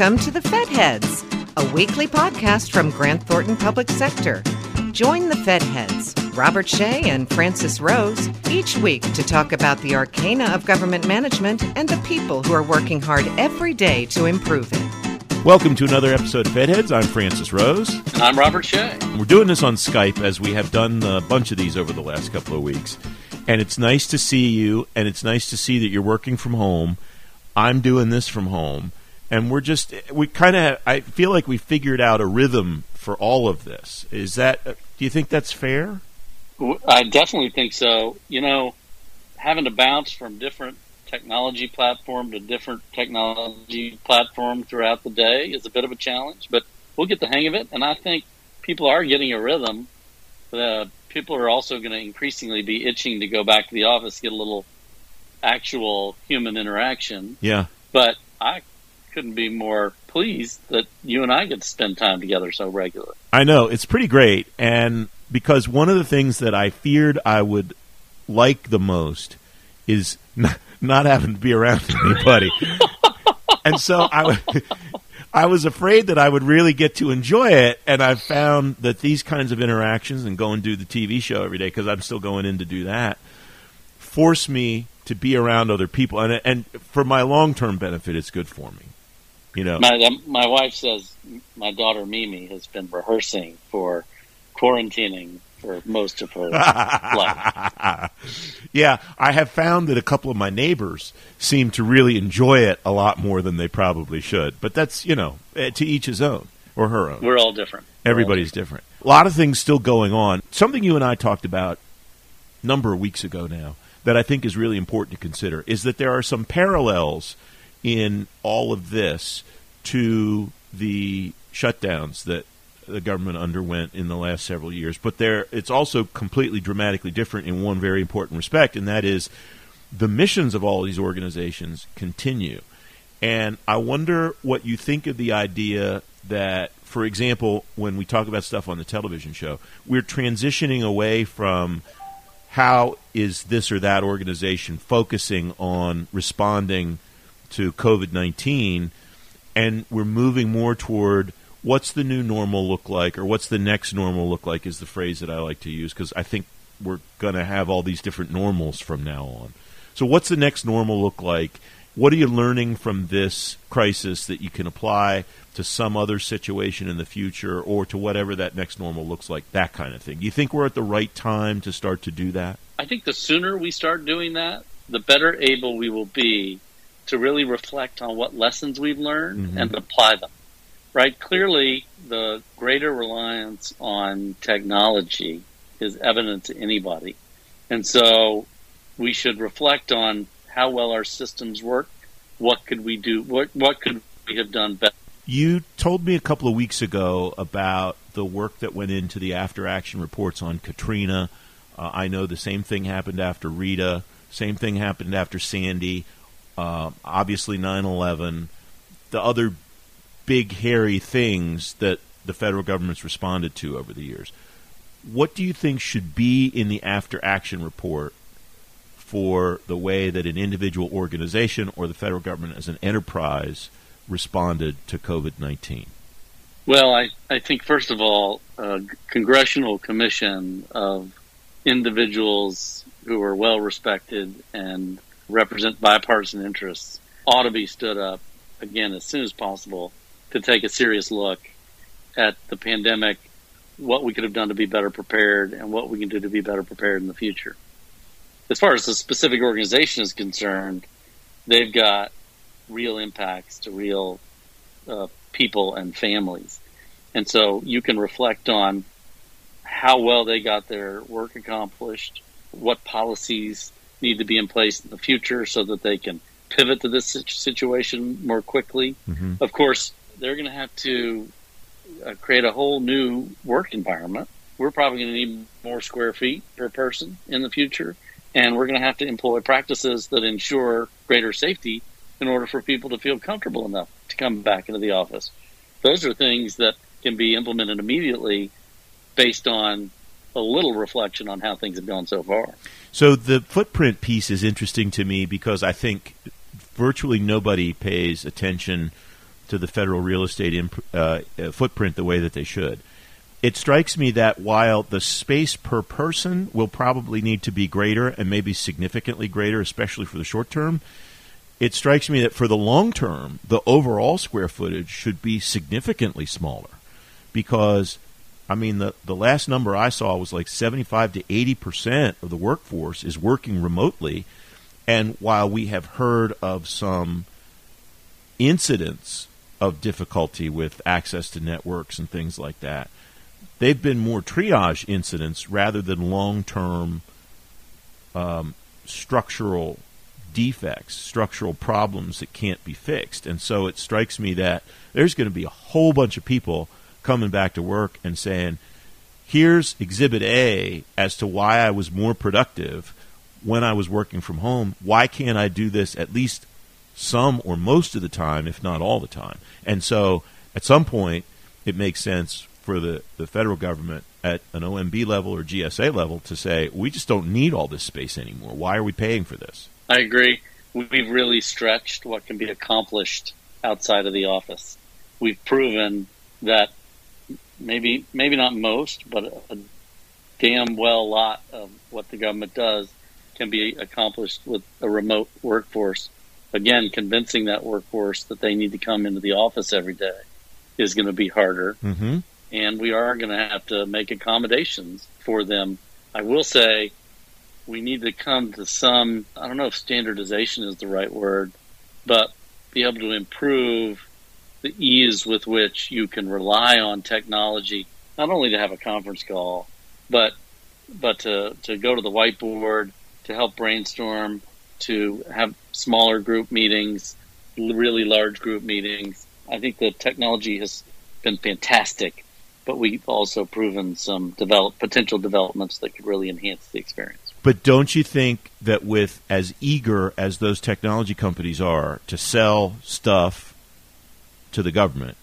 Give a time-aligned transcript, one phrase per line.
[0.00, 1.26] Welcome to the Fed Heads,
[1.58, 4.42] a weekly podcast from Grant Thornton Public Sector.
[4.92, 9.94] Join the Fed Heads, Robert Shea and Francis Rose, each week to talk about the
[9.94, 14.70] arcana of government management and the people who are working hard every day to improve
[14.72, 15.44] it.
[15.44, 16.90] Welcome to another episode of Fed Heads.
[16.90, 17.92] I'm Francis Rose.
[18.14, 18.96] And I'm Robert Shea.
[19.18, 22.00] We're doing this on Skype as we have done a bunch of these over the
[22.00, 22.96] last couple of weeks.
[23.46, 26.54] And it's nice to see you, and it's nice to see that you're working from
[26.54, 26.96] home.
[27.54, 28.92] I'm doing this from home.
[29.30, 33.14] And we're just, we kind of, I feel like we figured out a rhythm for
[33.16, 34.04] all of this.
[34.10, 36.00] Is that, do you think that's fair?
[36.86, 38.16] I definitely think so.
[38.28, 38.74] You know,
[39.36, 45.64] having to bounce from different technology platform to different technology platform throughout the day is
[45.64, 46.64] a bit of a challenge, but
[46.96, 47.68] we'll get the hang of it.
[47.72, 48.24] And I think
[48.62, 49.88] people are getting a rhythm.
[50.52, 54.20] Uh, people are also going to increasingly be itching to go back to the office,
[54.20, 54.64] get a little
[55.42, 57.36] actual human interaction.
[57.40, 57.66] Yeah.
[57.92, 58.62] But I
[59.12, 63.14] couldn't be more pleased that you and I get to spend time together so regularly.
[63.32, 67.42] I know it's pretty great, and because one of the things that I feared I
[67.42, 67.74] would
[68.28, 69.36] like the most
[69.86, 72.50] is not, not having to be around anybody,
[73.64, 74.38] and so I.
[75.32, 78.98] I was afraid that I would really get to enjoy it, and I've found that
[78.98, 82.00] these kinds of interactions and go and do the TV show every day because I'm
[82.00, 83.16] still going in to do that
[84.10, 88.30] force me to be around other people, and and for my long term benefit, it's
[88.30, 88.89] good for me.
[89.54, 91.12] You know, my um, my wife says
[91.56, 94.04] my daughter Mimi has been rehearsing for
[94.54, 98.10] quarantining for most of her life.
[98.72, 102.78] Yeah, I have found that a couple of my neighbors seem to really enjoy it
[102.84, 104.60] a lot more than they probably should.
[104.60, 107.20] But that's you know eh, to each his own or her own.
[107.20, 107.86] We're all different.
[108.04, 108.84] Everybody's all different.
[108.84, 109.04] different.
[109.04, 110.42] A lot of things still going on.
[110.50, 111.78] Something you and I talked about
[112.62, 115.82] a number of weeks ago now that I think is really important to consider is
[115.82, 117.36] that there are some parallels
[117.82, 119.42] in all of this
[119.84, 122.46] to the shutdowns that
[122.86, 124.98] the government underwent in the last several years.
[124.98, 129.30] But there, it's also completely dramatically different in one very important respect, and that is
[129.96, 132.60] the missions of all these organizations continue.
[133.22, 138.28] And I wonder what you think of the idea that, for example, when we talk
[138.28, 141.82] about stuff on the television show, we're transitioning away from
[142.50, 146.98] how is this or that organization focusing on responding
[147.50, 148.90] to COVID 19,
[149.54, 153.92] and we're moving more toward what's the new normal look like, or what's the next
[153.92, 156.46] normal look like, is the phrase that I like to use, because I think
[156.82, 159.52] we're going to have all these different normals from now on.
[159.94, 161.60] So, what's the next normal look like?
[161.96, 165.24] What are you learning from this crisis that you can apply
[165.54, 169.50] to some other situation in the future or to whatever that next normal looks like?
[169.50, 170.18] That kind of thing.
[170.18, 172.58] Do you think we're at the right time to start to do that?
[172.78, 176.60] I think the sooner we start doing that, the better able we will be
[177.10, 179.60] to really reflect on what lessons we've learned Mhm.
[179.62, 180.30] and apply them.
[180.92, 181.16] Right?
[181.18, 185.42] Clearly, the greater reliance on technology
[185.78, 187.14] is evident to anybody.
[187.68, 188.46] And so
[188.98, 191.88] we should reflect on how well our systems work.
[192.38, 193.22] What could we do?
[193.22, 194.94] What, what could we have done better?
[195.26, 199.34] You told me a couple of weeks ago about the work that went into the
[199.34, 201.30] after action reports on Katrina.
[201.78, 206.04] Uh, I know the same thing happened after Rita, same thing happened after Sandy,
[206.56, 208.48] uh, obviously 9 11,
[209.10, 209.52] the other
[210.26, 214.32] big, hairy things that the federal government's responded to over the years.
[215.10, 218.12] What do you think should be in the after action report
[218.96, 223.70] for the way that an individual organization or the federal government as an enterprise
[224.08, 225.86] responded to COVID 19?
[226.66, 231.12] Well, I, I think, first of all, a congressional commission of
[231.64, 235.00] individuals who are well respected and
[235.32, 238.20] represent bipartisan interests ought to be stood up
[238.60, 239.92] again as soon as possible
[240.30, 241.40] to take a serious look
[242.16, 243.18] at the pandemic,
[243.76, 246.28] what we could have done to be better prepared, and what we can do to
[246.28, 247.56] be better prepared in the future.
[248.48, 250.86] As far as the specific organization is concerned,
[251.46, 252.12] they've got
[252.68, 254.20] real impacts to real
[254.88, 256.60] uh, people and families.
[257.14, 258.84] And so you can reflect on
[259.62, 264.90] how well they got their work accomplished, what policies need to be in place in
[264.90, 268.96] the future so that they can pivot to this situation more quickly.
[269.08, 269.34] Mm-hmm.
[269.40, 271.28] Of course, they're going to have to
[272.04, 274.28] uh, create a whole new work environment.
[274.58, 277.96] We're probably going to need more square feet per person in the future,
[278.34, 281.82] and we're going to have to employ practices that ensure greater safety
[282.20, 285.30] in order for people to feel comfortable enough to come back into the office.
[285.82, 288.50] Those are things that can be implemented immediately
[289.16, 289.90] based on
[290.34, 292.54] a little reflection on how things have gone so far.
[292.92, 296.14] So the footprint piece is interesting to me because I think
[296.74, 298.92] virtually nobody pays attention
[299.48, 302.80] to the federal real estate imp- uh, uh, footprint the way that they should.
[303.42, 308.08] It strikes me that while the space per person will probably need to be greater
[308.08, 310.80] and maybe significantly greater, especially for the short term,
[311.58, 316.26] it strikes me that for the long term, the overall square footage should be significantly
[316.26, 316.68] smaller
[317.32, 317.98] because
[318.50, 322.30] I mean, the, the last number I saw was like 75 to 80 percent of
[322.30, 324.24] the workforce is working remotely.
[324.88, 327.26] And while we have heard of some
[328.40, 329.28] incidents
[329.60, 332.90] of difficulty with access to networks and things like that,
[333.60, 337.02] they've been more triage incidents rather than long term
[338.16, 339.78] um, structural
[340.34, 343.26] defects, structural problems that can't be fixed.
[343.26, 346.68] And so it strikes me that there's going to be a whole bunch of people
[347.02, 348.58] coming back to work and saying,
[349.26, 352.94] here's exhibit A as to why I was more productive
[353.42, 354.74] when I was working from home.
[354.82, 356.46] Why can't I do this at least
[356.94, 359.38] some or most of the time, if not all the time?
[359.64, 360.22] And so
[360.54, 361.24] at some point,
[361.64, 366.20] it makes sense for the, the federal government at an OMB level or GSA level
[366.20, 368.54] to say, we just don't need all this space anymore.
[368.54, 369.68] Why are we paying for this?
[369.88, 370.40] I agree.
[370.74, 373.32] We've really stretched what can be accomplished
[373.64, 374.76] outside of the office.
[375.18, 376.06] We've proven
[376.42, 376.70] that
[377.60, 379.58] maybe maybe not most, but a, a
[380.38, 382.90] damn well lot of what the government does
[383.36, 386.08] can be accomplished with a remote workforce.
[386.52, 390.18] Again, convincing that workforce that they need to come into the office every day
[390.76, 391.76] is going to be harder.
[391.82, 392.18] Mm-hmm.
[392.52, 395.78] And we are going to have to make accommodations for them.
[396.14, 396.90] I will say
[397.66, 401.52] we need to come to some, I don't know if standardization is the right word,
[402.04, 402.32] but
[402.72, 404.04] be able to improve
[404.62, 407.86] the ease with which you can rely on technology,
[408.18, 409.66] not only to have a conference call,
[410.08, 410.32] but
[410.92, 412.90] but to, to go to the whiteboard,
[413.24, 414.42] to help brainstorm,
[414.80, 417.16] to have smaller group meetings,
[417.56, 419.24] really large group meetings.
[419.48, 420.82] I think the technology has
[421.22, 422.24] been fantastic,
[422.64, 427.32] but we've also proven some develop potential developments that could really enhance the experience.
[427.42, 432.76] But don't you think that with as eager as those technology companies are to sell
[432.82, 433.49] stuff
[434.52, 435.16] to the government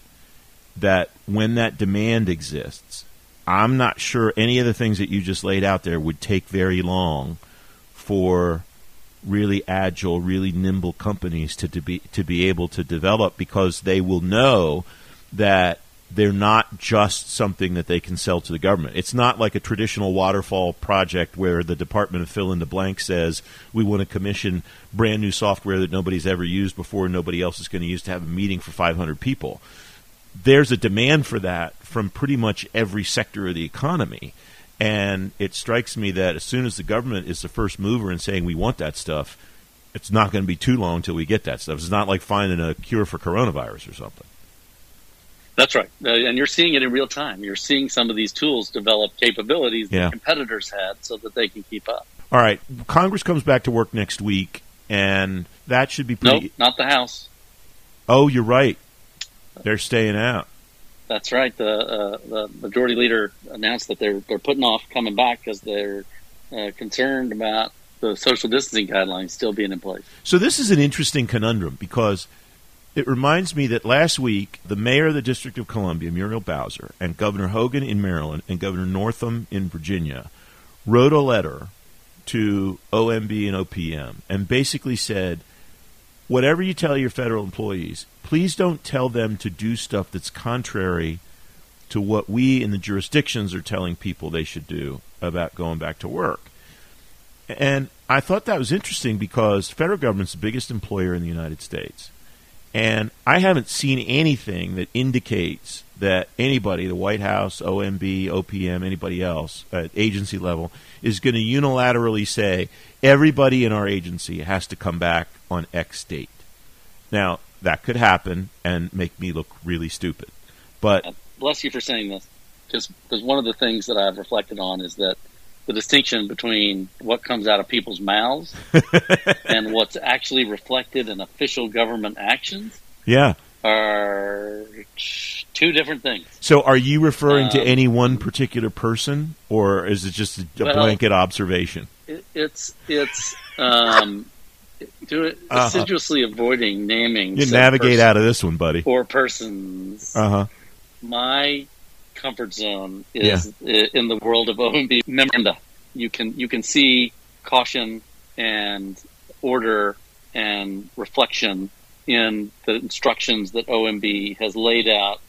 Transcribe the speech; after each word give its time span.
that 0.76 1.10
when 1.26 1.56
that 1.56 1.76
demand 1.76 2.28
exists, 2.28 3.04
I'm 3.46 3.76
not 3.76 4.00
sure 4.00 4.32
any 4.36 4.58
of 4.58 4.66
the 4.66 4.74
things 4.74 4.98
that 4.98 5.10
you 5.10 5.20
just 5.20 5.42
laid 5.42 5.64
out 5.64 5.82
there 5.82 5.98
would 5.98 6.20
take 6.20 6.46
very 6.48 6.82
long 6.82 7.38
for 7.92 8.64
really 9.26 9.62
agile, 9.66 10.20
really 10.20 10.52
nimble 10.52 10.92
companies 10.92 11.56
to, 11.56 11.68
to 11.68 11.80
be 11.80 12.00
to 12.12 12.22
be 12.22 12.48
able 12.48 12.68
to 12.68 12.84
develop 12.84 13.36
because 13.36 13.80
they 13.80 14.00
will 14.00 14.20
know 14.20 14.84
that 15.32 15.80
they're 16.10 16.32
not 16.32 16.78
just 16.78 17.30
something 17.30 17.74
that 17.74 17.86
they 17.86 18.00
can 18.00 18.16
sell 18.16 18.40
to 18.40 18.52
the 18.52 18.58
government. 18.58 18.96
It's 18.96 19.12
not 19.12 19.38
like 19.38 19.54
a 19.54 19.60
traditional 19.60 20.12
waterfall 20.12 20.72
project 20.72 21.36
where 21.36 21.62
the 21.62 21.76
Department 21.76 22.22
of 22.22 22.30
Fill 22.30 22.52
in 22.52 22.60
the 22.60 22.66
Blank 22.66 23.00
says 23.00 23.42
we 23.72 23.84
want 23.84 24.00
to 24.00 24.06
commission 24.06 24.62
brand 24.92 25.20
new 25.20 25.30
software 25.30 25.78
that 25.78 25.90
nobody's 25.90 26.26
ever 26.26 26.44
used 26.44 26.76
before 26.76 27.04
and 27.04 27.12
nobody 27.12 27.42
else 27.42 27.60
is 27.60 27.68
going 27.68 27.82
to 27.82 27.88
use 27.88 28.02
to 28.02 28.10
have 28.10 28.22
a 28.22 28.26
meeting 28.26 28.58
for 28.58 28.70
500 28.70 29.20
people. 29.20 29.60
There's 30.44 30.72
a 30.72 30.76
demand 30.76 31.26
for 31.26 31.38
that 31.40 31.74
from 31.76 32.10
pretty 32.10 32.36
much 32.36 32.66
every 32.72 33.04
sector 33.04 33.48
of 33.48 33.54
the 33.54 33.64
economy. 33.64 34.32
And 34.80 35.32
it 35.38 35.54
strikes 35.54 35.96
me 35.96 36.10
that 36.12 36.36
as 36.36 36.44
soon 36.44 36.64
as 36.64 36.76
the 36.76 36.82
government 36.84 37.26
is 37.26 37.42
the 37.42 37.48
first 37.48 37.78
mover 37.78 38.12
in 38.12 38.18
saying 38.18 38.44
we 38.44 38.54
want 38.54 38.78
that 38.78 38.96
stuff, 38.96 39.36
it's 39.94 40.10
not 40.10 40.30
going 40.30 40.44
to 40.44 40.46
be 40.46 40.56
too 40.56 40.76
long 40.76 40.96
until 40.96 41.16
we 41.16 41.26
get 41.26 41.44
that 41.44 41.60
stuff. 41.60 41.78
It's 41.78 41.90
not 41.90 42.08
like 42.08 42.22
finding 42.22 42.60
a 42.60 42.74
cure 42.74 43.04
for 43.04 43.18
coronavirus 43.18 43.90
or 43.90 43.94
something. 43.94 44.27
That's 45.58 45.74
right. 45.74 45.90
Uh, 46.04 46.10
and 46.10 46.38
you're 46.38 46.46
seeing 46.46 46.74
it 46.74 46.84
in 46.84 46.92
real 46.92 47.08
time. 47.08 47.42
You're 47.42 47.56
seeing 47.56 47.88
some 47.88 48.10
of 48.10 48.16
these 48.16 48.30
tools 48.30 48.70
develop 48.70 49.16
capabilities 49.16 49.88
yeah. 49.90 50.04
that 50.04 50.12
competitors 50.12 50.70
had 50.70 51.04
so 51.04 51.16
that 51.16 51.34
they 51.34 51.48
can 51.48 51.64
keep 51.64 51.88
up. 51.88 52.06
All 52.30 52.38
right. 52.40 52.60
Congress 52.86 53.24
comes 53.24 53.42
back 53.42 53.64
to 53.64 53.72
work 53.72 53.92
next 53.92 54.20
week, 54.20 54.62
and 54.88 55.46
that 55.66 55.90
should 55.90 56.06
be 56.06 56.14
pretty. 56.14 56.42
Nope, 56.42 56.52
not 56.58 56.76
the 56.76 56.84
House. 56.84 57.28
Oh, 58.08 58.28
you're 58.28 58.44
right. 58.44 58.78
They're 59.64 59.78
staying 59.78 60.14
out. 60.14 60.46
That's 61.08 61.32
right. 61.32 61.56
The 61.56 61.68
uh, 61.68 62.18
the 62.18 62.48
majority 62.60 62.94
leader 62.94 63.32
announced 63.50 63.88
that 63.88 63.98
they're 63.98 64.20
they're 64.20 64.38
putting 64.38 64.62
off 64.62 64.84
coming 64.90 65.16
back 65.16 65.40
because 65.40 65.60
they're 65.60 66.04
uh, 66.52 66.70
concerned 66.76 67.32
about 67.32 67.72
the 67.98 68.14
social 68.14 68.48
distancing 68.48 68.86
guidelines 68.86 69.30
still 69.30 69.52
being 69.52 69.72
in 69.72 69.80
place. 69.80 70.04
So 70.22 70.38
this 70.38 70.60
is 70.60 70.70
an 70.70 70.78
interesting 70.78 71.26
conundrum 71.26 71.78
because 71.80 72.28
it 72.94 73.06
reminds 73.06 73.54
me 73.54 73.66
that 73.68 73.84
last 73.84 74.18
week, 74.18 74.60
the 74.64 74.76
mayor 74.76 75.06
of 75.06 75.14
the 75.14 75.22
District 75.22 75.58
of 75.58 75.68
Columbia, 75.68 76.10
Muriel 76.10 76.40
Bowser, 76.40 76.92
and 76.98 77.16
Governor 77.16 77.48
Hogan 77.48 77.82
in 77.82 78.00
Maryland 78.00 78.42
and 78.48 78.58
Governor 78.58 78.86
Northam 78.86 79.46
in 79.50 79.68
Virginia 79.68 80.30
wrote 80.86 81.12
a 81.12 81.20
letter 81.20 81.68
to 82.26 82.78
OMB 82.92 83.48
and 83.48 83.56
OPM 83.56 84.16
and 84.28 84.48
basically 84.48 84.96
said, 84.96 85.40
whatever 86.26 86.62
you 86.62 86.74
tell 86.74 86.96
your 86.96 87.10
federal 87.10 87.44
employees, 87.44 88.06
please 88.22 88.54
don't 88.54 88.84
tell 88.84 89.08
them 89.08 89.36
to 89.38 89.48
do 89.48 89.76
stuff 89.76 90.10
that's 90.10 90.30
contrary 90.30 91.20
to 91.88 92.00
what 92.00 92.28
we 92.28 92.62
in 92.62 92.70
the 92.70 92.78
jurisdictions 92.78 93.54
are 93.54 93.62
telling 93.62 93.96
people 93.96 94.28
they 94.28 94.44
should 94.44 94.66
do 94.66 95.00
about 95.22 95.54
going 95.54 95.78
back 95.78 95.98
to 95.98 96.08
work. 96.08 96.50
And 97.48 97.88
I 98.08 98.20
thought 98.20 98.44
that 98.44 98.58
was 98.58 98.72
interesting 98.72 99.16
because 99.16 99.70
federal 99.70 99.98
government's 99.98 100.32
the 100.32 100.38
biggest 100.38 100.70
employer 100.70 101.14
in 101.14 101.22
the 101.22 101.28
United 101.28 101.62
States. 101.62 102.10
And 102.74 103.10
I 103.26 103.38
haven't 103.38 103.68
seen 103.68 103.98
anything 104.00 104.76
that 104.76 104.88
indicates 104.92 105.84
that 105.98 106.28
anybody, 106.38 106.86
the 106.86 106.94
White 106.94 107.20
House, 107.20 107.60
OMB, 107.60 108.26
OPM, 108.26 108.84
anybody 108.84 109.22
else 109.22 109.64
at 109.72 109.90
agency 109.96 110.38
level, 110.38 110.70
is 111.02 111.18
going 111.18 111.34
to 111.34 111.40
unilaterally 111.40 112.26
say 112.26 112.68
everybody 113.02 113.64
in 113.64 113.72
our 113.72 113.88
agency 113.88 114.42
has 114.42 114.66
to 114.68 114.76
come 114.76 114.98
back 114.98 115.28
on 115.50 115.66
X 115.72 116.04
date. 116.04 116.30
Now, 117.10 117.40
that 117.62 117.82
could 117.82 117.96
happen 117.96 118.50
and 118.64 118.92
make 118.92 119.18
me 119.18 119.32
look 119.32 119.48
really 119.64 119.88
stupid. 119.88 120.28
But 120.80 121.14
bless 121.38 121.64
you 121.64 121.70
for 121.70 121.80
saying 121.80 122.10
this, 122.10 122.28
because 122.66 123.22
one 123.22 123.38
of 123.38 123.44
the 123.44 123.54
things 123.54 123.86
that 123.86 123.96
I've 123.96 124.18
reflected 124.18 124.60
on 124.60 124.80
is 124.80 124.94
that 124.96 125.16
the 125.68 125.74
distinction 125.74 126.26
between 126.26 126.88
what 127.00 127.22
comes 127.22 127.46
out 127.46 127.60
of 127.60 127.68
people's 127.68 128.00
mouths 128.00 128.54
and 129.44 129.72
what's 129.72 129.96
actually 130.00 130.44
reflected 130.44 131.08
in 131.08 131.20
official 131.20 131.68
government 131.68 132.16
actions 132.18 132.80
yeah. 133.04 133.34
are 133.62 134.64
two 135.54 135.72
different 135.72 136.02
things. 136.02 136.26
So 136.40 136.62
are 136.62 136.76
you 136.76 137.00
referring 137.00 137.44
um, 137.44 137.50
to 137.50 137.60
any 137.60 137.86
one 137.86 138.16
particular 138.16 138.70
person 138.70 139.34
or 139.48 139.86
is 139.86 140.04
it 140.06 140.12
just 140.12 140.38
a, 140.38 140.46
well, 140.58 140.72
blanket 140.72 141.12
observation? 141.12 141.86
it, 142.08 142.24
it's 142.34 142.74
it's 142.88 143.36
um 143.58 144.26
do 145.06 145.24
it 145.24 145.38
uh-huh. 145.50 145.66
assiduously 145.66 146.22
avoiding 146.22 146.86
naming 146.86 147.36
you 147.36 147.46
navigate 147.50 148.00
out 148.00 148.16
of 148.16 148.22
this 148.22 148.42
one 148.42 148.56
buddy. 148.56 148.82
or 148.84 149.04
persons. 149.04 150.16
Uh-huh. 150.16 150.46
My 151.02 151.66
comfort 152.18 152.52
zone 152.52 153.04
is 153.14 153.52
yeah. 153.60 153.84
in 153.94 154.08
the 154.08 154.16
world 154.16 154.48
of 154.48 154.56
OMB 154.56 155.06
memoranda. 155.06 155.56
You 155.94 156.10
can 156.10 156.38
you 156.38 156.48
can 156.48 156.62
see 156.62 157.12
caution 157.44 158.02
and 158.36 159.00
order 159.40 159.96
and 160.34 160.88
reflection 160.96 161.70
in 162.06 162.50
the 162.66 162.74
instructions 162.74 163.52
that 163.52 163.66
OMB 163.66 164.38
has 164.38 164.56
laid 164.56 164.88
out 164.88 165.20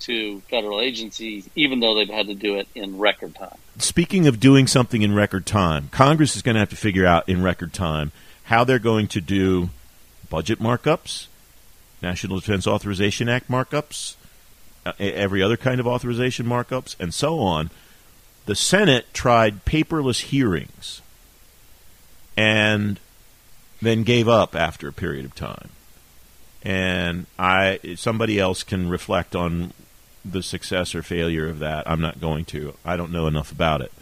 to 0.00 0.40
federal 0.48 0.80
agencies, 0.80 1.48
even 1.56 1.80
though 1.80 1.96
they've 1.96 2.08
had 2.08 2.28
to 2.28 2.34
do 2.34 2.56
it 2.56 2.68
in 2.74 2.98
record 2.98 3.34
time. 3.34 3.58
Speaking 3.78 4.26
of 4.26 4.38
doing 4.38 4.66
something 4.66 5.02
in 5.02 5.14
record 5.14 5.44
time, 5.46 5.88
Congress 5.90 6.36
is 6.36 6.42
going 6.42 6.54
to 6.54 6.60
have 6.60 6.70
to 6.70 6.76
figure 6.76 7.06
out 7.06 7.28
in 7.28 7.42
record 7.42 7.72
time 7.72 8.12
how 8.44 8.64
they're 8.64 8.78
going 8.78 9.08
to 9.08 9.20
do 9.20 9.70
budget 10.30 10.60
markups, 10.60 11.26
National 12.00 12.38
Defense 12.38 12.66
Authorization 12.66 13.28
Act 13.28 13.50
markups, 13.50 14.14
uh, 14.14 14.17
Uh, 14.88 14.92
every 14.98 15.42
other 15.42 15.56
kind 15.56 15.80
of 15.80 15.86
authorization 15.86 16.46
markups, 16.46 16.96
and 16.98 17.12
so 17.12 17.40
on. 17.40 17.70
The 18.46 18.54
Senate 18.54 19.12
tried 19.12 19.64
paperless 19.66 20.22
hearings 20.22 21.02
and 22.36 22.98
then 23.82 24.04
gave 24.04 24.28
up 24.28 24.54
after 24.56 24.88
a 24.88 24.92
period 24.92 25.26
of 25.26 25.34
time. 25.34 25.68
And 26.62 27.26
I 27.38 27.78
somebody 27.96 28.38
else 28.38 28.62
can 28.62 28.88
reflect 28.88 29.36
on 29.36 29.74
the 30.24 30.42
success 30.42 30.94
or 30.94 31.02
failure 31.02 31.48
of 31.48 31.58
that. 31.58 31.88
I'm 31.88 32.00
not 32.00 32.20
going 32.20 32.44
to. 32.46 32.74
I 32.84 32.96
don't 32.96 33.12
know 33.12 33.26
enough 33.26 33.52
about 33.52 33.82
it. 33.82 33.92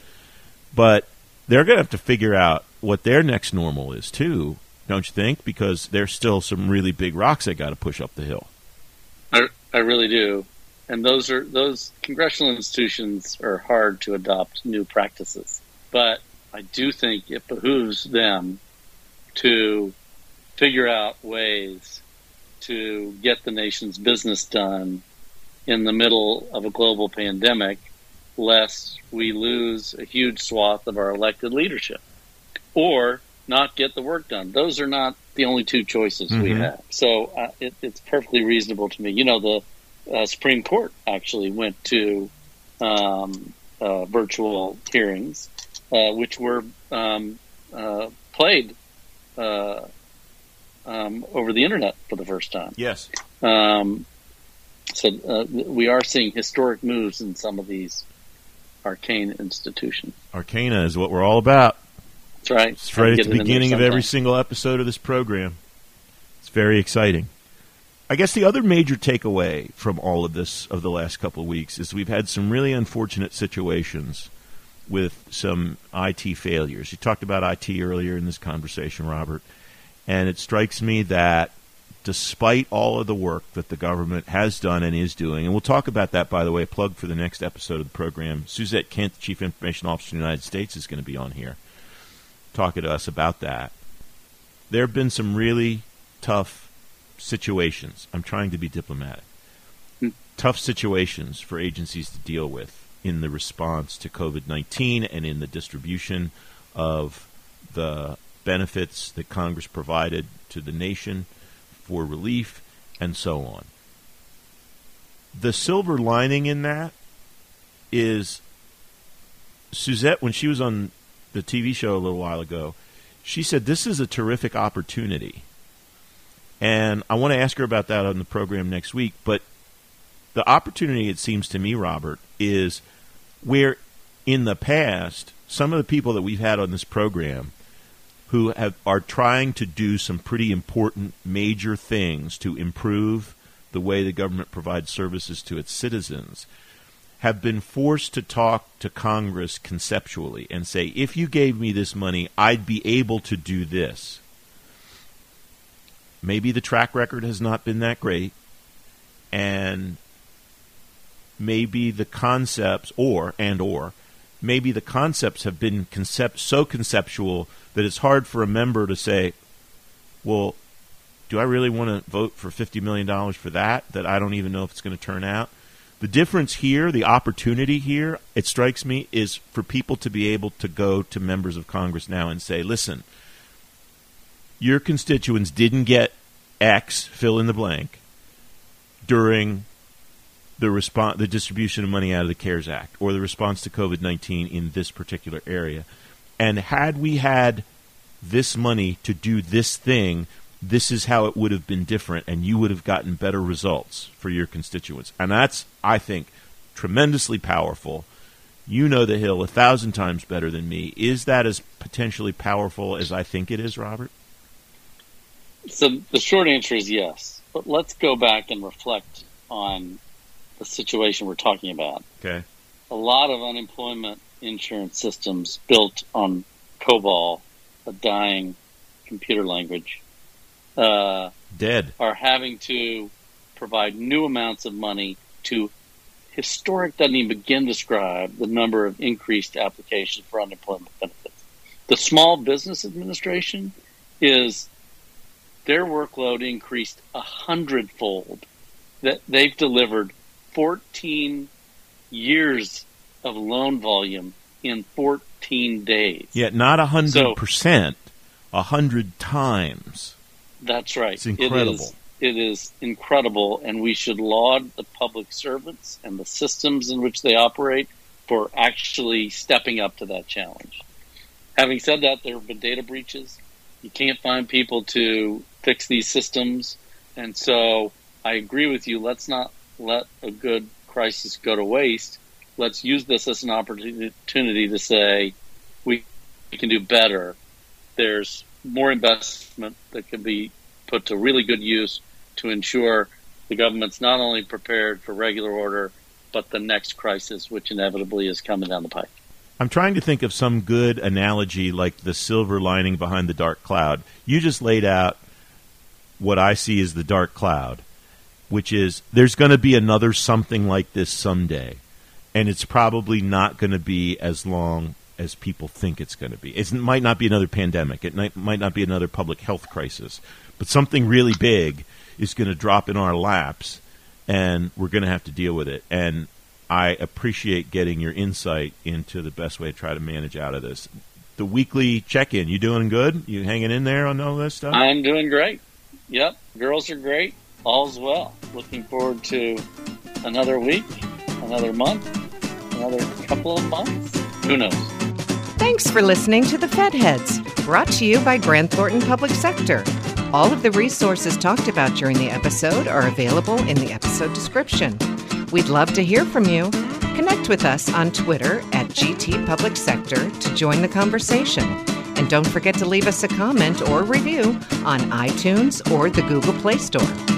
But 0.74 1.08
they're 1.48 1.64
going 1.64 1.76
to 1.76 1.82
have 1.82 1.90
to 1.90 1.98
figure 1.98 2.34
out 2.34 2.64
what 2.80 3.02
their 3.02 3.22
next 3.22 3.52
normal 3.52 3.92
is 3.92 4.10
too, 4.10 4.56
don't 4.86 5.08
you 5.08 5.12
think? 5.12 5.44
Because 5.44 5.88
there's 5.88 6.12
still 6.12 6.40
some 6.40 6.68
really 6.68 6.92
big 6.92 7.14
rocks 7.14 7.46
they 7.46 7.54
got 7.54 7.70
to 7.70 7.76
push 7.76 8.00
up 8.00 8.14
the 8.14 8.22
hill. 8.24 8.46
I, 9.32 9.48
I 9.74 9.78
really 9.78 10.08
do. 10.08 10.46
And 10.88 11.04
those 11.04 11.30
are 11.30 11.44
those 11.44 11.90
congressional 12.02 12.54
institutions 12.54 13.38
are 13.42 13.58
hard 13.58 14.00
to 14.02 14.14
adopt 14.14 14.64
new 14.64 14.84
practices. 14.84 15.60
But 15.90 16.20
I 16.54 16.62
do 16.62 16.92
think 16.92 17.30
it 17.30 17.46
behooves 17.48 18.04
them 18.04 18.60
to 19.36 19.92
figure 20.54 20.88
out 20.88 21.22
ways 21.22 22.00
to 22.60 23.12
get 23.22 23.44
the 23.44 23.50
nation's 23.50 23.98
business 23.98 24.44
done 24.44 25.02
in 25.66 25.84
the 25.84 25.92
middle 25.92 26.48
of 26.52 26.64
a 26.64 26.70
global 26.70 27.08
pandemic, 27.08 27.78
lest 28.36 29.00
we 29.10 29.32
lose 29.32 29.94
a 29.94 30.04
huge 30.04 30.40
swath 30.40 30.86
of 30.86 30.96
our 30.96 31.10
elected 31.10 31.52
leadership 31.52 32.00
or 32.74 33.20
not 33.48 33.76
get 33.76 33.94
the 33.94 34.02
work 34.02 34.28
done. 34.28 34.52
Those 34.52 34.80
are 34.80 34.86
not 34.86 35.16
the 35.34 35.44
only 35.44 35.64
two 35.64 35.84
choices 35.84 36.30
mm-hmm. 36.30 36.42
we 36.42 36.50
have. 36.52 36.82
So 36.90 37.26
uh, 37.26 37.48
it, 37.60 37.74
it's 37.82 38.00
perfectly 38.00 38.44
reasonable 38.44 38.88
to 38.88 39.02
me. 39.02 39.10
You 39.10 39.24
know, 39.24 39.40
the 39.40 39.62
uh, 40.12 40.26
Supreme 40.26 40.62
Court 40.62 40.92
actually 41.06 41.50
went 41.50 41.82
to 41.84 42.30
um, 42.80 43.52
uh, 43.80 44.04
virtual 44.04 44.78
hearings, 44.90 45.48
uh, 45.92 46.12
which 46.12 46.38
were 46.38 46.64
um, 46.90 47.38
uh, 47.72 48.08
played 48.32 48.74
uh, 49.36 49.86
um, 50.84 51.26
over 51.32 51.52
the 51.52 51.64
internet 51.64 51.96
for 52.08 52.16
the 52.16 52.24
first 52.24 52.52
time. 52.52 52.72
Yes. 52.76 53.08
Um, 53.42 54.06
so 54.94 55.08
uh, 55.08 55.44
we 55.50 55.88
are 55.88 56.02
seeing 56.04 56.32
historic 56.32 56.82
moves 56.82 57.20
in 57.20 57.34
some 57.34 57.58
of 57.58 57.66
these 57.66 58.04
arcane 58.84 59.34
institutions. 59.38 60.14
Arcana 60.32 60.84
is 60.84 60.96
what 60.96 61.10
we're 61.10 61.24
all 61.24 61.38
about. 61.38 61.76
That's 62.38 62.50
right. 62.50 62.72
It's 62.72 62.96
right 62.96 63.18
at 63.18 63.26
the 63.26 63.38
beginning 63.38 63.72
of 63.72 63.80
every 63.80 64.02
single 64.02 64.36
episode 64.36 64.78
of 64.78 64.86
this 64.86 64.98
program. 64.98 65.56
It's 66.40 66.48
very 66.48 66.78
exciting. 66.78 67.28
I 68.08 68.14
guess 68.14 68.32
the 68.32 68.44
other 68.44 68.62
major 68.62 68.94
takeaway 68.94 69.72
from 69.72 69.98
all 69.98 70.24
of 70.24 70.32
this 70.32 70.66
of 70.66 70.82
the 70.82 70.90
last 70.90 71.16
couple 71.16 71.42
of 71.42 71.48
weeks 71.48 71.78
is 71.78 71.92
we've 71.92 72.06
had 72.06 72.28
some 72.28 72.50
really 72.50 72.72
unfortunate 72.72 73.32
situations 73.32 74.30
with 74.88 75.26
some 75.28 75.76
IT 75.92 76.36
failures. 76.36 76.92
You 76.92 76.98
talked 76.98 77.24
about 77.24 77.42
IT 77.42 77.80
earlier 77.80 78.16
in 78.16 78.24
this 78.24 78.38
conversation, 78.38 79.08
Robert, 79.08 79.42
and 80.06 80.28
it 80.28 80.38
strikes 80.38 80.80
me 80.80 81.02
that 81.02 81.50
despite 82.04 82.68
all 82.70 83.00
of 83.00 83.08
the 83.08 83.14
work 83.14 83.42
that 83.54 83.70
the 83.70 83.76
government 83.76 84.28
has 84.28 84.60
done 84.60 84.84
and 84.84 84.94
is 84.94 85.16
doing, 85.16 85.44
and 85.44 85.52
we'll 85.52 85.60
talk 85.60 85.88
about 85.88 86.12
that, 86.12 86.30
by 86.30 86.44
the 86.44 86.52
way, 86.52 86.64
plug 86.64 86.94
for 86.94 87.08
the 87.08 87.16
next 87.16 87.42
episode 87.42 87.80
of 87.80 87.90
the 87.90 87.96
program. 87.96 88.44
Suzette 88.46 88.88
Kent, 88.88 89.18
Chief 89.18 89.42
Information 89.42 89.88
Officer 89.88 90.14
of 90.14 90.20
the 90.20 90.24
United 90.24 90.44
States, 90.44 90.76
is 90.76 90.86
going 90.86 91.02
to 91.02 91.04
be 91.04 91.16
on 91.16 91.32
here 91.32 91.56
talking 92.54 92.84
to 92.84 92.90
us 92.90 93.08
about 93.08 93.40
that. 93.40 93.72
There 94.70 94.82
have 94.82 94.94
been 94.94 95.10
some 95.10 95.34
really 95.34 95.82
tough 96.20 96.65
situations. 97.18 98.06
I'm 98.12 98.22
trying 98.22 98.50
to 98.50 98.58
be 98.58 98.68
diplomatic. 98.68 99.24
Mm. 100.00 100.12
Tough 100.36 100.58
situations 100.58 101.40
for 101.40 101.58
agencies 101.58 102.10
to 102.10 102.18
deal 102.18 102.48
with 102.48 102.86
in 103.02 103.20
the 103.20 103.30
response 103.30 103.96
to 103.98 104.08
COVID 104.08 104.46
19 104.46 105.04
and 105.04 105.24
in 105.24 105.40
the 105.40 105.46
distribution 105.46 106.30
of 106.74 107.28
the 107.72 108.16
benefits 108.44 109.10
that 109.12 109.28
Congress 109.28 109.66
provided 109.66 110.26
to 110.48 110.60
the 110.60 110.72
nation 110.72 111.26
for 111.82 112.04
relief 112.04 112.62
and 113.00 113.16
so 113.16 113.40
on. 113.44 113.64
The 115.38 115.52
silver 115.52 115.98
lining 115.98 116.46
in 116.46 116.62
that 116.62 116.92
is 117.92 118.40
Suzette, 119.72 120.22
when 120.22 120.32
she 120.32 120.48
was 120.48 120.60
on 120.60 120.90
the 121.32 121.42
TV 121.42 121.74
show 121.74 121.96
a 121.96 121.98
little 121.98 122.18
while 122.18 122.40
ago, 122.40 122.74
she 123.22 123.42
said 123.42 123.66
this 123.66 123.86
is 123.86 124.00
a 124.00 124.06
terrific 124.06 124.56
opportunity. 124.56 125.42
And 126.60 127.02
I 127.10 127.14
want 127.16 127.34
to 127.34 127.38
ask 127.38 127.58
her 127.58 127.64
about 127.64 127.88
that 127.88 128.06
on 128.06 128.18
the 128.18 128.24
program 128.24 128.70
next 128.70 128.94
week. 128.94 129.12
But 129.24 129.42
the 130.34 130.48
opportunity, 130.48 131.08
it 131.08 131.18
seems 131.18 131.48
to 131.48 131.58
me, 131.58 131.74
Robert, 131.74 132.18
is 132.38 132.82
where 133.42 133.76
in 134.24 134.44
the 134.44 134.56
past, 134.56 135.32
some 135.46 135.72
of 135.72 135.78
the 135.78 135.84
people 135.84 136.12
that 136.14 136.22
we've 136.22 136.40
had 136.40 136.58
on 136.58 136.70
this 136.70 136.84
program 136.84 137.52
who 138.28 138.50
have, 138.52 138.74
are 138.84 139.00
trying 139.00 139.52
to 139.52 139.66
do 139.66 139.98
some 139.98 140.18
pretty 140.18 140.50
important 140.50 141.14
major 141.24 141.76
things 141.76 142.36
to 142.38 142.56
improve 142.56 143.34
the 143.72 143.80
way 143.80 144.02
the 144.02 144.12
government 144.12 144.50
provides 144.50 144.90
services 144.90 145.42
to 145.42 145.58
its 145.58 145.70
citizens 145.70 146.46
have 147.20 147.40
been 147.40 147.60
forced 147.60 148.12
to 148.14 148.22
talk 148.22 148.78
to 148.78 148.90
Congress 148.90 149.58
conceptually 149.58 150.46
and 150.50 150.66
say, 150.66 150.86
if 150.88 151.16
you 151.16 151.26
gave 151.26 151.58
me 151.58 151.72
this 151.72 151.94
money, 151.94 152.28
I'd 152.36 152.66
be 152.66 152.86
able 152.86 153.20
to 153.20 153.36
do 153.36 153.64
this. 153.64 154.20
Maybe 156.22 156.52
the 156.52 156.60
track 156.60 156.94
record 156.94 157.24
has 157.24 157.40
not 157.40 157.64
been 157.64 157.78
that 157.80 158.00
great, 158.00 158.32
and 159.30 159.96
maybe 161.38 161.90
the 161.90 162.04
concepts 162.04 162.92
or 162.96 163.34
and 163.38 163.60
or 163.60 163.92
maybe 164.40 164.72
the 164.72 164.80
concepts 164.80 165.44
have 165.44 165.58
been 165.58 165.86
concept 165.90 166.38
so 166.38 166.64
conceptual 166.64 167.48
that 167.74 167.84
it's 167.84 167.98
hard 167.98 168.26
for 168.26 168.42
a 168.42 168.46
member 168.46 168.86
to 168.86 168.96
say, 168.96 169.32
well, 170.24 170.54
do 171.28 171.38
I 171.38 171.42
really 171.42 171.70
want 171.70 172.04
to 172.04 172.10
vote 172.10 172.32
for 172.34 172.50
$50 172.50 172.80
million 172.80 173.32
for 173.32 173.50
that, 173.50 173.84
that 173.92 174.06
I 174.06 174.18
don't 174.18 174.34
even 174.34 174.52
know 174.52 174.64
if 174.64 174.70
it's 174.70 174.80
going 174.80 174.96
to 174.96 175.02
turn 175.02 175.24
out? 175.24 175.50
The 175.98 176.08
difference 176.08 176.56
here, 176.56 176.92
the 176.92 177.04
opportunity 177.04 177.78
here, 177.78 178.20
it 178.34 178.46
strikes 178.46 178.84
me, 178.84 179.08
is 179.12 179.36
for 179.36 179.62
people 179.62 179.96
to 179.96 180.10
be 180.10 180.28
able 180.28 180.50
to 180.50 180.68
go 180.68 181.02
to 181.02 181.18
members 181.18 181.56
of 181.56 181.66
Congress 181.66 182.08
now 182.08 182.28
and 182.28 182.40
say, 182.40 182.62
listen, 182.62 183.02
your 184.58 184.80
constituents 184.80 185.50
didn't 185.50 185.84
get 185.84 186.12
X, 186.60 187.04
fill 187.04 187.38
in 187.38 187.46
the 187.46 187.52
blank, 187.52 188.00
during 189.06 189.64
the 190.58 190.70
response, 190.70 191.18
the 191.18 191.28
distribution 191.28 191.84
of 191.84 191.90
money 191.90 192.14
out 192.14 192.22
of 192.22 192.28
the 192.28 192.34
CARES 192.34 192.68
Act, 192.68 192.96
or 192.98 193.12
the 193.12 193.20
response 193.20 193.60
to 193.60 193.70
COVID 193.70 194.00
nineteen 194.00 194.46
in 194.46 194.70
this 194.70 194.90
particular 194.90 195.42
area. 195.46 195.84
And 196.38 196.58
had 196.58 196.98
we 196.98 197.18
had 197.18 197.62
this 198.22 198.56
money 198.56 198.98
to 199.02 199.12
do 199.12 199.42
this 199.42 199.76
thing, 199.76 200.26
this 200.62 200.90
is 200.90 201.04
how 201.04 201.26
it 201.26 201.36
would 201.36 201.52
have 201.52 201.66
been 201.66 201.84
different, 201.84 202.24
and 202.26 202.44
you 202.44 202.56
would 202.58 202.70
have 202.70 202.84
gotten 202.84 203.14
better 203.14 203.42
results 203.42 204.10
for 204.18 204.30
your 204.30 204.46
constituents. 204.46 205.12
And 205.18 205.30
that's, 205.30 205.66
I 205.84 205.98
think, 205.98 206.28
tremendously 206.74 207.38
powerful. 207.38 208.04
You 208.66 208.88
know 208.88 209.04
the 209.04 209.18
Hill 209.18 209.42
a 209.42 209.46
thousand 209.46 209.92
times 209.92 210.24
better 210.24 210.50
than 210.50 210.68
me. 210.68 210.94
Is 210.96 211.26
that 211.26 211.46
as 211.46 211.60
potentially 211.78 212.32
powerful 212.32 212.96
as 212.96 213.12
I 213.12 213.22
think 213.22 213.50
it 213.50 213.60
is, 213.60 213.78
Robert? 213.78 214.10
So 215.68 215.88
the 216.10 216.20
short 216.20 216.48
answer 216.48 216.74
is 216.74 216.90
yes. 216.90 217.40
But 217.52 217.66
let's 217.66 217.94
go 217.94 218.16
back 218.16 218.50
and 218.50 218.62
reflect 218.62 219.24
on 219.50 219.98
the 220.58 220.64
situation 220.64 221.26
we're 221.26 221.34
talking 221.34 221.70
about. 221.70 222.04
Okay. 222.20 222.44
A 222.90 222.94
lot 222.94 223.30
of 223.30 223.42
unemployment 223.42 224.20
insurance 224.40 224.98
systems 224.98 225.58
built 225.66 226.02
on 226.14 226.44
COBOL, 226.80 227.40
a 227.86 227.92
dying 227.92 228.54
computer 229.06 229.44
language, 229.44 230.02
uh, 230.76 231.30
dead, 231.56 231.92
are 231.98 232.14
having 232.14 232.58
to 232.58 233.10
provide 233.54 233.94
new 233.96 234.24
amounts 234.24 234.66
of 234.66 234.74
money 234.74 235.16
to 235.44 235.70
historic 236.30 236.96
doesn't 236.96 237.14
even 237.14 237.28
begin 237.28 237.62
to 237.62 237.68
describe 237.68 238.36
the 238.36 238.46
number 238.46 238.84
of 238.84 239.00
increased 239.00 239.56
applications 239.56 240.26
for 240.26 240.40
unemployment 240.40 240.90
benefits. 241.00 241.44
The 241.86 241.96
Small 241.96 242.36
Business 242.36 242.84
Administration 242.84 243.72
is 244.20 244.68
their 245.66 245.84
workload 245.84 246.46
increased 246.48 247.00
a 247.14 247.20
hundredfold. 247.20 248.46
That 249.02 249.20
they've 249.28 249.56
delivered 249.56 250.12
14 250.52 251.48
years 252.10 252.84
of 253.22 253.36
loan 253.36 253.80
volume 253.80 254.34
in 254.62 254.82
14 254.82 255.84
days. 255.84 256.26
Yet 256.32 256.54
not 256.54 256.78
100%, 256.78 257.94
a 258.52 258.56
100 258.56 259.18
times. 259.18 260.14
That's 260.62 260.96
right. 260.96 261.14
It's 261.14 261.26
incredible. 261.26 261.94
it 262.20 262.36
is 262.36 262.72
incredible, 262.80 263.60
and 263.62 263.82
we 263.82 263.94
should 263.94 264.18
laud 264.18 264.74
the 264.76 264.84
public 264.84 265.32
servants 265.32 265.98
and 266.02 266.18
the 266.18 266.24
systems 266.24 266.90
in 266.90 267.02
which 267.02 267.22
they 267.22 267.34
operate 267.34 267.88
for 268.26 268.50
actually 268.56 269.28
stepping 269.28 269.78
up 269.80 269.96
to 269.98 270.06
that 270.06 270.26
challenge. 270.26 270.80
Having 271.56 271.80
said 271.80 272.00
that, 272.02 272.22
there 272.22 272.34
have 272.34 272.46
been 272.46 272.58
data 272.58 272.82
breaches. 272.82 273.38
You 273.82 273.90
can't 273.90 274.18
find 274.18 274.48
people 274.48 274.84
to 274.84 275.42
fix 275.66 275.88
these 275.88 276.06
systems. 276.06 276.78
And 277.16 277.36
so 277.36 277.90
I 278.24 278.34
agree 278.34 278.68
with 278.68 278.86
you. 278.86 279.00
Let's 279.00 279.26
not 279.26 279.50
let 279.80 280.04
a 280.22 280.30
good 280.30 280.68
crisis 280.86 281.38
go 281.38 281.56
to 281.56 281.64
waste. 281.64 282.20
Let's 282.56 282.84
use 282.84 283.04
this 283.04 283.26
as 283.26 283.42
an 283.42 283.50
opportunity 283.50 284.68
to 284.68 284.78
say 284.78 285.34
we, 285.84 286.04
we 286.52 286.58
can 286.58 286.68
do 286.68 286.78
better. 286.78 287.34
There's 287.96 288.44
more 288.64 288.92
investment 288.92 289.74
that 289.90 290.06
can 290.06 290.22
be 290.22 290.52
put 290.86 291.06
to 291.06 291.16
really 291.16 291.42
good 291.42 291.62
use 291.62 292.00
to 292.36 292.50
ensure 292.50 293.08
the 293.48 293.56
government's 293.56 294.00
not 294.00 294.20
only 294.20 294.44
prepared 294.44 295.00
for 295.00 295.14
regular 295.14 295.50
order, 295.50 295.90
but 296.32 296.50
the 296.50 296.60
next 296.60 296.92
crisis, 296.96 297.50
which 297.50 297.72
inevitably 297.72 298.28
is 298.28 298.40
coming 298.40 298.68
down 298.68 298.84
the 298.84 298.88
pike. 298.88 299.10
I'm 299.58 299.68
trying 299.68 299.94
to 299.94 300.00
think 300.00 300.22
of 300.22 300.32
some 300.32 300.60
good 300.60 300.98
analogy 301.00 301.72
like 301.72 301.96
the 301.96 302.14
silver 302.14 302.60
lining 302.60 302.96
behind 302.96 303.28
the 303.28 303.34
dark 303.34 303.64
cloud. 303.64 304.02
You 304.26 304.38
just 304.38 304.62
laid 304.62 304.84
out 304.84 305.16
what 306.18 306.38
I 306.38 306.54
see 306.54 306.80
as 306.80 306.94
the 306.94 307.04
dark 307.04 307.34
cloud, 307.34 307.82
which 308.48 308.72
is 308.72 309.02
there's 309.12 309.34
going 309.34 309.50
to 309.50 309.58
be 309.58 309.74
another 309.74 310.12
something 310.12 310.66
like 310.68 310.92
this 310.92 311.10
someday. 311.10 311.76
And 312.34 312.48
it's 312.48 312.64
probably 312.64 313.22
not 313.22 313.56
going 313.56 313.70
to 313.70 313.78
be 313.78 314.18
as 314.20 314.44
long 314.44 314.94
as 315.18 315.34
people 315.34 315.68
think 315.68 316.00
it's 316.00 316.14
going 316.14 316.32
to 316.32 316.38
be. 316.38 316.50
It's, 316.50 316.72
it 316.72 316.78
might 316.78 317.02
not 317.02 317.18
be 317.18 317.26
another 317.26 317.48
pandemic. 317.48 318.04
It 318.04 318.14
might, 318.14 318.36
might 318.36 318.58
not 318.58 318.74
be 318.74 318.82
another 318.82 319.08
public 319.08 319.40
health 319.40 319.70
crisis. 319.70 320.20
But 320.58 320.68
something 320.68 321.06
really 321.06 321.32
big 321.38 321.84
is 322.18 322.34
going 322.34 322.48
to 322.48 322.54
drop 322.54 322.88
in 322.88 322.96
our 322.96 323.14
laps, 323.14 323.80
and 324.28 324.70
we're 324.76 324.88
going 324.88 325.02
to 325.02 325.08
have 325.08 325.24
to 325.24 325.30
deal 325.30 325.54
with 325.54 325.68
it. 325.68 325.84
And 325.90 326.28
I 326.68 326.90
appreciate 326.90 327.70
getting 327.70 328.00
your 328.00 328.12
insight 328.12 328.74
into 328.84 329.22
the 329.22 329.30
best 329.30 329.60
way 329.60 329.72
to 329.72 329.76
try 329.76 329.94
to 329.94 330.00
manage 330.00 330.36
out 330.36 330.54
of 330.54 330.62
this. 330.62 330.88
The 331.36 331.44
weekly 331.44 332.00
check 332.00 332.34
in, 332.34 332.48
you 332.48 332.58
doing 332.58 332.88
good? 332.88 333.22
You 333.26 333.44
hanging 333.44 333.70
in 333.70 333.84
there 333.84 334.06
on 334.06 334.20
all 334.20 334.36
this 334.36 334.54
stuff? 334.54 334.74
I'm 334.74 335.02
doing 335.02 335.28
great. 335.28 335.60
Yep, 336.08 336.36
girls 336.58 336.88
are 336.90 336.96
great. 336.96 337.34
All's 337.64 337.98
well. 337.98 338.32
Looking 338.54 338.84
forward 338.84 339.24
to 339.24 339.58
another 340.24 340.60
week, 340.60 340.84
another 341.42 341.72
month, 341.72 342.06
another 342.76 343.04
couple 343.26 343.58
of 343.58 343.64
months. 343.68 344.16
Who 344.44 344.56
knows? 344.56 344.74
Thanks 345.58 345.90
for 345.90 346.00
listening 346.02 346.44
to 346.44 346.58
the 346.58 346.68
Fed 346.68 346.94
Heads, 346.94 347.40
brought 347.64 347.88
to 347.92 348.04
you 348.04 348.20
by 348.20 348.38
Grant 348.38 348.70
Thornton 348.70 349.02
Public 349.02 349.32
Sector. 349.32 349.82
All 350.32 350.52
of 350.52 350.62
the 350.62 350.70
resources 350.72 351.36
talked 351.36 351.66
about 351.66 351.96
during 351.96 352.16
the 352.18 352.30
episode 352.30 352.86
are 352.86 353.08
available 353.08 353.58
in 353.66 353.76
the 353.76 353.92
episode 353.92 354.32
description. 354.32 354.96
We'd 355.50 355.66
love 355.68 355.92
to 355.94 356.04
hear 356.04 356.24
from 356.24 356.44
you. 356.44 356.70
Connect 357.16 357.48
with 357.48 357.64
us 357.64 357.92
on 357.92 358.12
Twitter 358.12 358.60
at 358.72 358.86
GT 358.88 359.44
Public 359.46 359.76
Sector 359.76 360.30
to 360.30 360.54
join 360.54 360.82
the 360.82 360.88
conversation. 360.88 361.64
And 362.16 362.28
don't 362.28 362.46
forget 362.46 362.74
to 362.76 362.86
leave 362.86 363.06
us 363.06 363.22
a 363.22 363.28
comment 363.28 363.88
or 363.88 364.02
review 364.02 364.58
on 364.84 365.00
iTunes 365.10 365.90
or 365.92 366.10
the 366.10 366.22
Google 366.22 366.54
Play 366.54 366.78
Store. 366.78 367.35